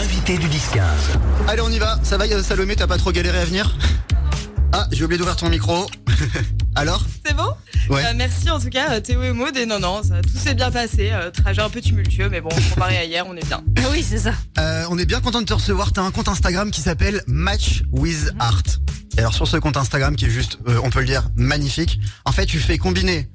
[0.00, 0.80] L'invité du 10-15.
[1.48, 1.98] Allez, on y va.
[2.04, 3.76] Ça va, euh, Salomé, t'as pas trop galéré à venir
[4.70, 5.86] Ah, j'ai oublié d'ouvrir ton micro.
[6.76, 7.48] Alors C'est bon
[7.90, 8.04] Ouais.
[8.04, 10.54] Euh, Merci en tout cas euh, Théo et Maud et non non ça, tout s'est
[10.54, 13.62] bien passé euh, trajet un peu tumultueux mais bon comparé à hier on est bien
[13.90, 14.34] Oui, c'est ça.
[14.58, 15.92] Euh, On est bien content de te recevoir.
[15.92, 18.62] T'as un compte Instagram qui s'appelle Match with Art.
[19.16, 21.98] Et alors sur ce compte Instagram qui est juste, euh, on peut le dire, magnifique.
[22.24, 23.28] En fait, tu fais combiner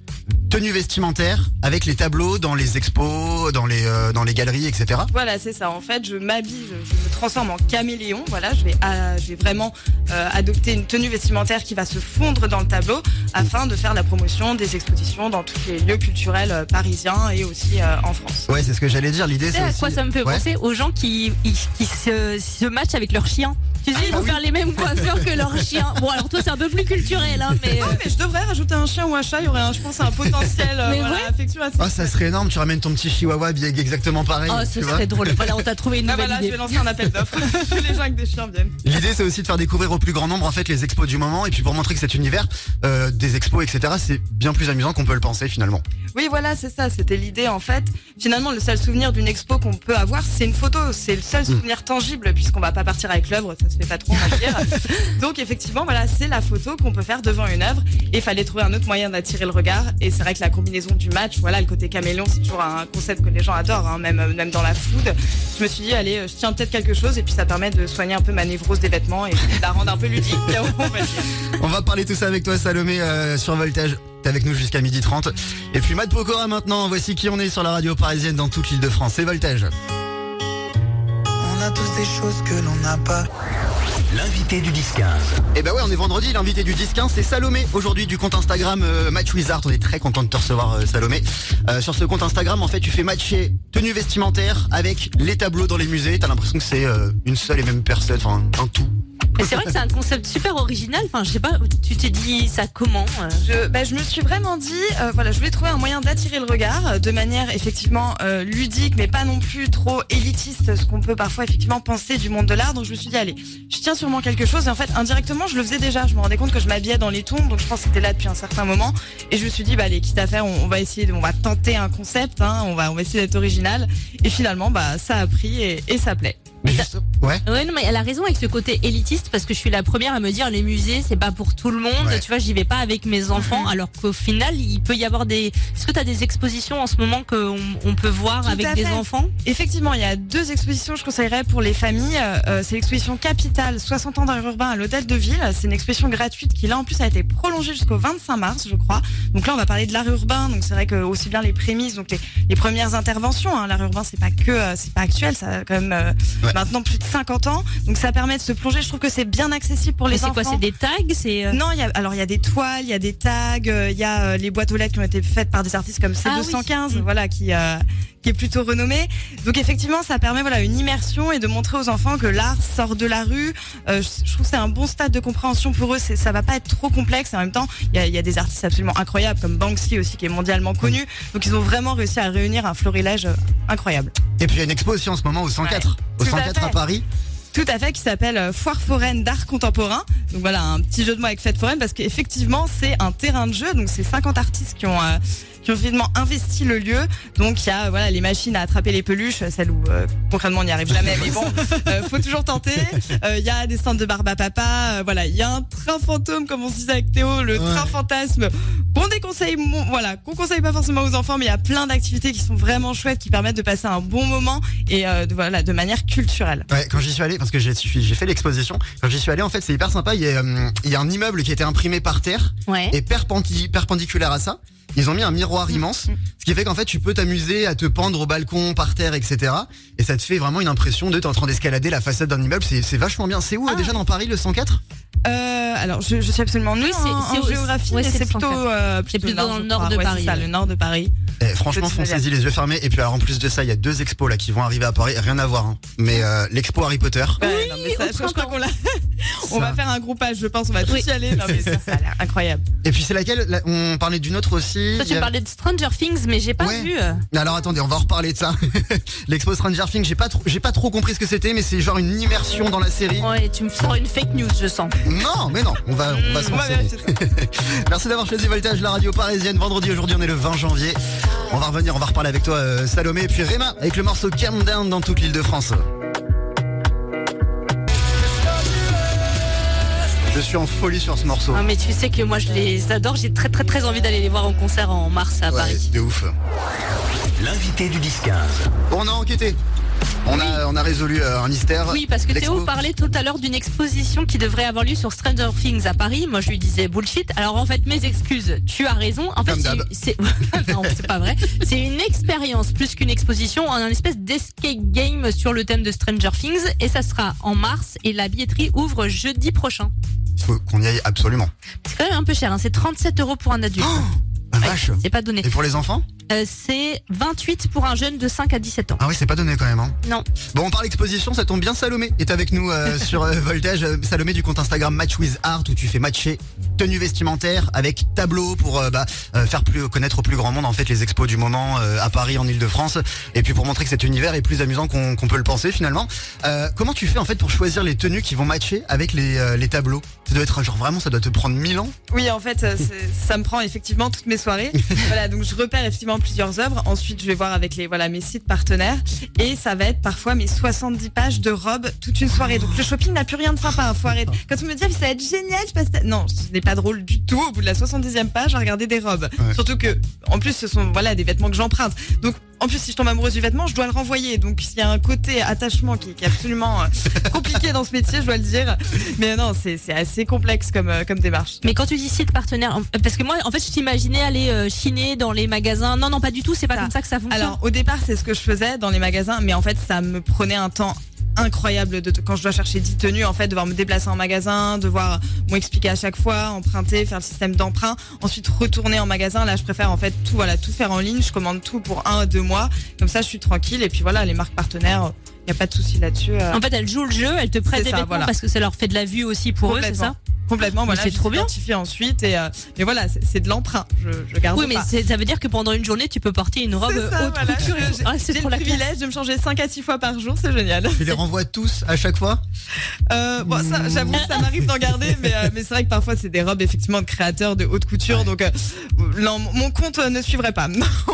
[0.53, 5.01] tenue vestimentaire avec les tableaux dans les expos, dans les euh, dans les galeries, etc.
[5.11, 8.63] voilà c'est ça en fait je m'habille je, je me transforme en caméléon voilà je
[8.63, 8.75] vais
[9.17, 9.73] je vais vraiment
[10.11, 13.01] euh, adopter une tenue vestimentaire qui va se fondre dans le tableau
[13.33, 17.43] afin de faire la promotion des expositions dans tous les lieux culturels euh, parisiens et
[17.43, 19.25] aussi euh, en France Ouais, c'est ce que j'allais dire.
[19.25, 19.79] L'idée, Tu sais c'est à aussi...
[19.79, 20.35] quoi ça me fait Ouais.
[20.35, 23.55] penser Aux gens qui, qui, qui se, se matchent avec leurs chiens.
[23.85, 24.29] Tu sais, ils Ah vont oui.
[24.29, 25.93] faire les mêmes coiffures que leurs chiens.
[25.99, 27.81] Bon, alors toi, c'est un peu plus culturel, hein, mais.
[27.81, 29.73] euh, Ah, mais je devrais rajouter un chien ou un chat il y aurait un,
[29.73, 31.21] je pense un potentiel euh, Mais voilà, ouais.
[31.29, 32.49] affection assez Oh, ça serait énorme.
[32.49, 34.51] Tu ramènes ton petit chihuahua habillé exactement pareil.
[34.53, 34.93] Oh, tu ce vois.
[34.93, 35.29] serait drôle.
[35.35, 36.51] Voilà, on t'a trouvé une Ah, nouvelle voilà je idée.
[36.51, 37.35] vais lancer un appel d'offres
[37.69, 40.13] tous les gens avec des chiens viennent L'idée, c'est aussi de faire découvrir au plus
[40.13, 42.47] grand nombre en fait les expos du moment et puis pour montrer que cet univers
[42.85, 43.93] euh, des expos, etc.
[43.97, 45.81] C'est bien plus amusant qu'on peut le penser finalement.
[46.15, 46.89] Oui, voilà, c'est ça.
[46.89, 47.83] C'était l'idée en fait.
[48.19, 50.79] Finalement, le seul souvenir d'une expo qu'on peut avoir, c'est une photo.
[50.91, 53.97] C'est le seul souvenir tangible puisqu'on va pas partir avec l'œuvre, ça se fait pas
[53.97, 54.57] trop, on va dire.
[55.21, 57.81] Donc effectivement, voilà, c'est la photo qu'on peut faire devant une œuvre.
[58.11, 59.85] Et il fallait trouver un autre moyen d'attirer le regard.
[60.01, 62.85] Et c'est vrai que la combinaison du match, voilà, le côté caméléon, c'est toujours un
[62.85, 65.13] concept que les gens adorent, hein, même même dans la food.
[65.57, 67.87] Je me suis dit, allez, je tiens peut-être quelque chose et puis ça permet de
[67.87, 70.35] soigner un peu ma névrose des vêtements et de la rendre un peu ludique.
[70.79, 70.99] on va.
[71.61, 73.97] On va parler tout ça avec toi, Salomé, euh, sur Voltage.
[74.23, 75.33] T'es avec nous jusqu'à 12h30.
[75.73, 76.87] Et puis Matt Pokora maintenant.
[76.87, 79.13] Voici qui on est sur la radio parisienne dans toute l'île de France.
[79.15, 79.65] C'est Voltage.
[81.17, 83.25] On a tous des choses que l'on n'a pas.
[84.15, 85.03] L'invité du 10-15.
[85.55, 86.33] Et ben ouais, on est vendredi.
[86.33, 87.65] L'invité du 10-15, c'est Salomé.
[87.73, 89.61] Aujourd'hui, du compte Instagram euh, Match Wizard.
[89.65, 91.23] On est très content de te recevoir, euh, Salomé.
[91.67, 95.65] Euh, sur ce compte Instagram, en fait, tu fais matcher tenue vestimentaire avec les tableaux
[95.65, 96.19] dans les musées.
[96.19, 96.85] T'as l'impression que c'est
[97.25, 98.87] une seule et même personne, enfin un tout.
[99.37, 101.01] Mais c'est vrai que c'est un concept super original.
[101.05, 104.21] Enfin, je sais pas, tu t'es dit ça comment euh Je, bah, je me suis
[104.21, 104.71] vraiment dit,
[105.01, 108.43] euh, voilà, je voulais trouver un moyen d'attirer le regard euh, de manière effectivement euh,
[108.43, 112.45] ludique, mais pas non plus trop élitiste, ce qu'on peut parfois effectivement penser du monde
[112.45, 112.73] de l'art.
[112.73, 113.35] Donc je me suis dit, allez,
[113.69, 114.67] je tiens sûrement quelque chose.
[114.67, 116.05] Et en fait, indirectement, je le faisais déjà.
[116.05, 118.01] Je me rendais compte que je m'habillais dans les tons, donc je pense que c'était
[118.01, 118.93] là depuis un certain moment.
[119.31, 121.19] Et je me suis dit, bah, allez, quitte à faire, on, va essayer, de- on
[121.21, 123.87] va tenter un concept, hein, on va, on va essayer d'être original.
[124.23, 126.37] Et finalement, bah, ça a pris et ça plaît.
[126.65, 127.41] Juste, ouais.
[127.47, 129.83] Ouais, non, mais elle a raison avec ce côté élitiste parce que je suis la
[129.83, 131.93] première à me dire les musées, c'est pas pour tout le monde.
[132.07, 132.19] Ouais.
[132.19, 135.25] Tu vois, j'y vais pas avec mes enfants, alors qu'au final, il peut y avoir
[135.25, 135.47] des.
[135.75, 138.75] Est-ce que tu as des expositions en ce moment qu'on on peut voir Tout avec
[138.75, 139.27] des enfants?
[139.45, 142.17] Effectivement, il y a deux expositions que je conseillerais pour les familles.
[142.47, 145.39] Euh, c'est l'exposition Capitale 60 ans d'art urbain à l'hôtel de ville.
[145.53, 148.75] C'est une exposition gratuite qui là en plus a été prolongée jusqu'au 25 mars, je
[148.75, 149.01] crois.
[149.33, 150.49] Donc là, on va parler de l'art urbain.
[150.49, 152.19] Donc c'est vrai que aussi bien les prémices, donc les,
[152.49, 153.55] les premières interventions.
[153.57, 156.13] Hein, l'art urbain, c'est pas que euh, c'est pas actuel, ça a quand même euh,
[156.43, 156.52] Ouais.
[156.53, 157.63] Maintenant plus de 50 ans.
[157.85, 158.81] Donc ça permet de se plonger.
[158.81, 160.33] Je trouve que c'est bien accessible pour Mais les C'est enfants.
[160.33, 161.45] quoi C'est des tags C'est.
[161.45, 163.13] euh, Non, il y a, alors il y a des toiles, il y a des
[163.13, 165.63] tags, euh, il y a euh, les boîtes aux lettres qui ont été faites par
[165.63, 166.95] des artistes comme Ah C215, oui.
[166.97, 167.01] Mm.
[167.01, 167.77] voilà, qui euh,
[168.21, 169.09] qui est plutôt renommé.
[169.45, 172.95] Donc effectivement, ça permet voilà une immersion et de montrer aux enfants que l'art sort
[172.95, 173.53] de la rue.
[173.89, 175.97] Euh, je, je trouve que c'est un bon stade de compréhension pour eux.
[175.99, 177.33] C'est, ça va pas être trop complexe.
[177.33, 179.57] Et en même temps, il y a, il y a des artistes absolument incroyables comme
[179.57, 181.05] Banksy aussi, qui est mondialement connu.
[181.33, 183.27] Donc ils ont vraiment réussi à réunir un florilège
[183.67, 184.09] incroyable.
[184.39, 185.87] Et puis il y a une expo aussi en ce moment au 104.
[185.89, 185.95] Ouais,
[186.33, 186.73] au tout à 104 à, fait.
[186.73, 187.03] Paris.
[187.53, 190.03] Tout à fait, qui s'appelle euh, Foire foraine d'art contemporain.
[190.31, 193.45] Donc voilà, un petit jeu de mots avec fête foraine parce qu'effectivement, c'est un terrain
[193.45, 193.73] de jeu.
[193.73, 195.17] Donc c'est 50 artistes qui ont euh,
[195.63, 196.99] qui ont finalement investi le lieu.
[197.37, 200.61] Donc il y a voilà les machines à attraper les peluches, celles où euh, concrètement
[200.61, 201.43] on n'y arrive jamais, mais bon,
[201.87, 202.71] euh, faut toujours tenter.
[203.23, 204.63] Euh, Il y a des stands de barbe à papa.
[204.99, 207.53] euh, voilà, il y a un train fantôme comme on se disait avec Théo, le
[207.53, 207.59] Ouais.
[207.59, 208.49] train fantasme
[208.95, 209.55] qu'on déconseille,
[209.89, 212.55] voilà, qu'on conseille pas forcément aux enfants, mais il y a plein d'activités qui sont
[212.55, 214.59] vraiment chouettes, qui permettent de passer un bon moment
[214.89, 216.65] et euh, de, voilà de manière culturelle.
[216.71, 217.73] Ouais, quand j'y suis allé, parce que j'ai
[218.15, 220.13] fait l'exposition, quand j'y suis allé, en fait, c'est hyper sympa.
[220.15, 220.43] Il y, a,
[220.83, 222.89] il y a un immeuble qui a été imprimé par terre Ouais.
[222.93, 224.59] et perpendi- perpendiculaire à ça.
[224.95, 226.07] Ils ont mis un miroir immense,
[226.39, 229.13] ce qui fait qu'en fait tu peux t'amuser à te pendre au balcon, par terre,
[229.15, 229.51] etc.
[229.97, 232.41] Et ça te fait vraiment une impression de t'es en train d'escalader la façade d'un
[232.41, 232.63] immeuble.
[232.63, 233.41] C'est c'est vachement bien.
[233.41, 233.75] C'est où euh, Ah.
[233.75, 234.83] déjà dans Paris le 104
[235.25, 238.25] Euh, alors, je, je suis absolument nulle Oui, c'est- en, c'est en géographie, ouais, c'est
[238.25, 240.39] plutôt, euh, C'est plutôt dans le nord de Ouais, Paris, ça, ouais.
[240.41, 241.13] le nord de Paris.
[241.41, 242.79] Eh, franchement, foncez-y les yeux fermés.
[242.83, 244.61] Et puis alors en plus de ça, il y a deux expos là qui vont
[244.63, 245.13] arriver à Paris.
[245.17, 245.65] Rien à voir.
[245.65, 245.77] hein.
[245.97, 247.25] Mais euh, l'expo Harry Potter.
[247.41, 248.67] Ouais, non, mais ça, je, je crois qu'on l'a.
[249.51, 250.69] on va faire un groupage, je pense.
[250.69, 251.03] On va tous Oui.
[251.05, 251.35] y aller.
[251.35, 252.63] Non, mais ça, ça a l'air incroyable.
[252.85, 253.45] Et puis c'est laquelle?
[253.49, 254.93] Là, On parlait d'une autre aussi.
[254.97, 256.81] Toi, tu a- parlais de Stranger Things, mais j'ai pas Ouais.
[256.81, 256.93] vu.
[257.35, 258.53] Alors attendez, on va en reparler de ça.
[259.27, 261.81] L'expo Stranger Things, j'ai pas trop, j'ai pas trop compris ce que c'était, mais c'est
[261.81, 263.19] genre une immersion dans la série.
[263.21, 264.89] Ouais, tu me sors une fake news, je sens.
[265.05, 266.89] Non, mais non, on va, on va se renseigner.
[267.89, 269.57] Merci d'avoir choisi Voltage, la radio parisienne.
[269.57, 270.93] Vendredi, aujourd'hui, on est le 20 janvier.
[271.51, 274.03] On va revenir, on va reparler avec toi, euh, Salomé, et puis Réma, avec le
[274.03, 275.73] morceau Calm dans toute l'île de France.
[280.35, 281.53] Je suis en folie sur ce morceau.
[281.55, 284.19] Ah, mais tu sais que moi je les adore, j'ai très très très envie d'aller
[284.19, 285.91] les voir en concert en mars à ouais, Paris.
[285.93, 286.23] De ouf.
[287.43, 288.31] L'invité du 10-15.
[288.93, 289.55] On a enquêté.
[290.25, 291.87] On a, on a résolu euh, un mystère.
[291.91, 292.33] Oui, parce que.
[292.33, 295.93] Théo parlait tout à l'heure d'une exposition qui devrait avoir lieu sur Stranger Things à
[295.93, 296.27] Paris.
[296.29, 297.29] Moi, je lui disais bullshit.
[297.35, 298.57] Alors, en fait, mes excuses.
[298.65, 299.29] Tu as raison.
[299.35, 299.55] En fait,
[299.91, 300.17] c'est c'est-
[300.73, 301.35] non, c'est pas vrai.
[301.65, 306.29] C'est une expérience plus qu'une exposition, un espèce d'escape game sur le thème de Stranger
[306.37, 307.97] Things, et ça sera en mars.
[308.03, 309.91] Et la billetterie ouvre jeudi prochain.
[310.37, 311.49] Il faut qu'on y aille absolument.
[311.87, 312.51] C'est quand même un peu cher.
[312.51, 312.57] hein.
[312.59, 313.85] C'est 37 euros pour un adulte.
[314.53, 314.91] La Ouais, vache.
[315.01, 315.41] c'est pas donné.
[315.45, 316.03] Et pour les enfants?
[316.31, 318.97] Euh, c'est 28 pour un jeune de 5 à 17 ans.
[318.99, 319.79] Ah oui, c'est pas donné quand même.
[319.79, 319.93] Hein.
[320.09, 320.23] Non.
[320.55, 321.73] Bon, on parle exposition, ça tombe bien.
[321.73, 323.85] Salomé est avec nous euh, sur euh, Voltage.
[324.03, 326.37] Salomé du compte Instagram Match with Art où tu fais matcher
[326.77, 329.05] tenue vestimentaire avec tableau pour euh, bah,
[329.35, 331.99] euh, faire plus connaître au plus grand monde en fait les expos du moment euh,
[332.01, 332.97] à Paris en Ile-de-France
[333.35, 336.07] et puis pour montrer que cet univers est plus amusant qu'on peut le penser finalement.
[336.45, 339.37] Euh, comment tu fais en fait pour choisir les tenues qui vont matcher avec les,
[339.37, 340.01] euh, les tableaux?
[340.27, 341.89] Ça doit être genre vraiment ça doit te prendre mille ans.
[342.13, 342.65] Oui, en fait,
[343.27, 344.71] ça me prend effectivement toutes mes soirées.
[345.07, 346.81] voilà, donc je repère effectivement plusieurs œuvres.
[346.85, 348.97] Ensuite, je vais voir avec les voilà mes sites partenaires
[349.39, 352.59] et ça va être parfois mes 70 pages de robes toute une soirée.
[352.59, 353.89] Donc le shopping n'a plus rien de sympa.
[353.89, 354.31] Hein, faut arrêter.
[354.49, 356.75] Quand on me dit ah, ça va être génial, je passe non, ce n'est pas
[356.75, 357.41] drôle du tout.
[357.41, 359.29] Au bout de la 70e page, à regarder des robes.
[359.39, 359.53] Ouais.
[359.53, 361.93] Surtout que en plus ce sont voilà des vêtements que j'emprunte.
[362.21, 364.37] Donc en plus, si je tombe amoureuse du vêtement, je dois le renvoyer.
[364.37, 366.85] Donc, s'il y a un côté attachement qui, qui est absolument euh,
[367.33, 368.77] compliqué dans ce métier, je dois le dire.
[369.19, 371.55] Mais non, c'est assez complexe comme, euh, comme démarche.
[371.65, 374.69] Mais quand tu dis site partenaire, parce que moi, en fait, je t'imaginais aller euh,
[374.69, 375.97] chiner dans les magasins.
[375.97, 376.55] Non, non, pas du tout.
[376.55, 376.81] C'est pas Ça.
[376.81, 377.41] comme ça que ça fonctionne.
[377.41, 380.01] Alors au départ c'est ce que je faisais dans les magasins, mais en fait ça
[380.01, 380.95] me prenait un temps
[381.35, 384.77] incroyable de quand je dois chercher 10 tenues en fait devoir me déplacer en magasin
[384.77, 385.19] devoir
[385.49, 389.45] m'expliquer à chaque fois emprunter faire le système d'emprunt ensuite retourner en magasin.
[389.45, 391.21] Là je préfère en fait tout voilà tout faire en ligne.
[391.21, 392.69] Je commande tout pour un à deux mois.
[392.99, 393.83] Comme ça je suis tranquille.
[393.83, 395.11] Et puis voilà les marques partenaires
[395.45, 397.49] il y a pas de souci là-dessus euh, En fait, elles jouent le jeu, elles
[397.49, 398.25] te prêtent C'est des ça, vêtements voilà.
[398.25, 400.15] parce que ça leur fait de la vue aussi pour eux, c'est ça?
[400.49, 401.45] Complètement voilà c'est je trop bien.
[401.77, 405.23] ensuite et euh, mais voilà c'est de l'emprunt je, je garde Oui, mais ça veut
[405.23, 407.53] dire que pendant une journée, tu peux porter une robe ça, haute voilà.
[407.55, 407.75] couture.
[407.79, 408.61] J'ai- Ah, le la classe.
[408.61, 410.89] privilège de me changer 5 à 6 fois par jour, c'est génial.
[410.97, 412.41] Tu les renvoies tous à chaque fois?
[413.13, 416.15] Euh, bon, ça, j'avoue, ça m'arrive d'en garder, mais, euh, mais c'est vrai que parfois
[416.17, 418.49] c'est des robes effectivement de créateurs de haute couture, donc euh,
[419.19, 420.67] non, mon compte euh, ne suivrait pas.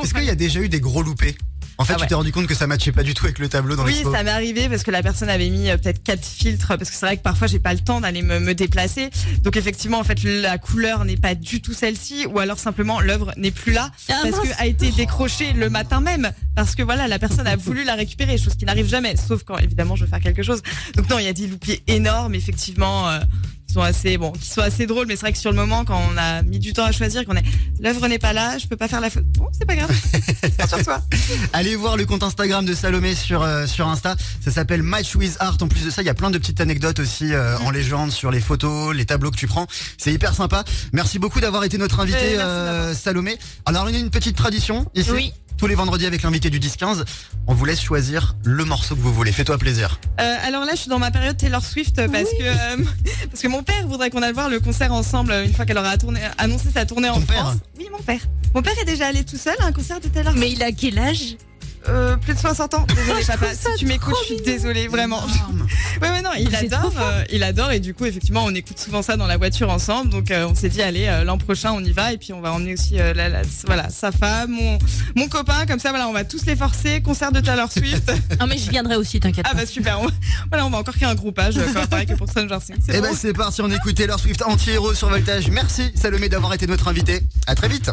[0.03, 1.37] Est-ce qu'il y a déjà eu des gros loupés?
[1.81, 3.47] En fait, Ah tu t'es rendu compte que ça matchait pas du tout avec le
[3.47, 4.11] tableau dans Oui, l'expo.
[4.13, 6.95] ça m'est arrivé parce que la personne avait mis euh, peut-être quatre filtres, parce que
[6.95, 9.09] c'est vrai que parfois j'ai pas le temps d'aller me, me déplacer.
[9.43, 13.31] Donc effectivement, en fait, la couleur n'est pas du tout celle-ci, ou alors simplement l'œuvre
[13.37, 14.49] n'est plus là Ah, parce mince.
[14.57, 17.95] que a été décrochée le matin même, parce que voilà, la personne a voulu la
[17.95, 20.61] récupérer, chose qui n'arrive jamais, sauf quand évidemment je veux faire quelque chose.
[20.97, 23.07] Donc non, il y a des loupiers énormes, effectivement.
[23.09, 23.19] euh,
[23.69, 25.85] qui sont assez bon, qui sont assez drôles, mais c'est vrai que sur le moment,
[25.85, 27.43] quand on a mis du temps à choisir, qu'on est
[27.79, 29.27] l'œuvre n'est pas là, je peux pas faire la photo.
[29.37, 29.91] Bon, c'est pas grave.
[30.67, 31.01] sur toi.
[31.53, 34.15] Allez voir le compte Instagram de Salomé sur euh, sur Insta.
[34.43, 35.57] Ça s'appelle Match with Art.
[35.61, 38.11] En plus de ça, il y a plein de petites anecdotes aussi euh, en légende
[38.11, 39.67] sur les photos, les tableaux que tu prends.
[39.99, 40.63] C'est hyper sympa.
[40.91, 43.37] Merci beaucoup d'avoir été notre invité, euh, Salomé.
[43.67, 45.11] Alors, y a une petite tradition ici.
[45.11, 45.33] Oui.
[45.59, 47.03] Tous les vendredis avec l'invité du 10-15,
[47.45, 49.33] on vous laisse choisir le morceau que vous voulez.
[49.33, 49.99] Fais-toi plaisir.
[50.21, 52.85] Euh, alors là, je suis dans ma période Taylor Swift parce que euh,
[53.29, 55.97] parce que mon père voudrait qu'on aille voir le concert ensemble une fois qu'elle aura
[55.97, 57.57] tourné, annoncé sa tournée en père France.
[57.77, 58.21] Oui, mon père.
[58.55, 60.47] Mon père est déjà allé tout seul à un concert de Taylor Swift.
[60.47, 61.35] Mais il a quel âge?
[61.87, 62.85] Euh, plus de 60 ans.
[62.93, 63.45] Désolée, Je papa.
[63.53, 65.21] Si tu m'écoutes, je suis désolée, vraiment.
[66.01, 69.01] Ouais, ouais, non, il adore, euh, il adore, et du coup, effectivement, on écoute souvent
[69.01, 70.09] ça dans la voiture ensemble.
[70.09, 72.39] Donc, euh, on s'est dit, allez, euh, l'an prochain, on y va, et puis on
[72.39, 74.79] va emmener aussi, euh, la- la- voilà, sa femme, mon,
[75.17, 77.01] mon copain, comme ça, voilà, on va tous les forcer.
[77.01, 78.09] Concert de Taylor Swift.
[78.39, 79.99] Non, mais je viendrai aussi, t'inquiète ah bah super.
[80.01, 80.07] On-
[80.49, 82.77] voilà, on va encore créer un groupage, euh, comme pareil que pour Stranger Things.
[82.85, 85.49] C'est Eh bon ben c'est parti, on écoute Taylor Swift anti-héros sur Voltage.
[85.49, 87.19] Merci Salomé d'avoir été notre invité.
[87.47, 87.91] À très vite.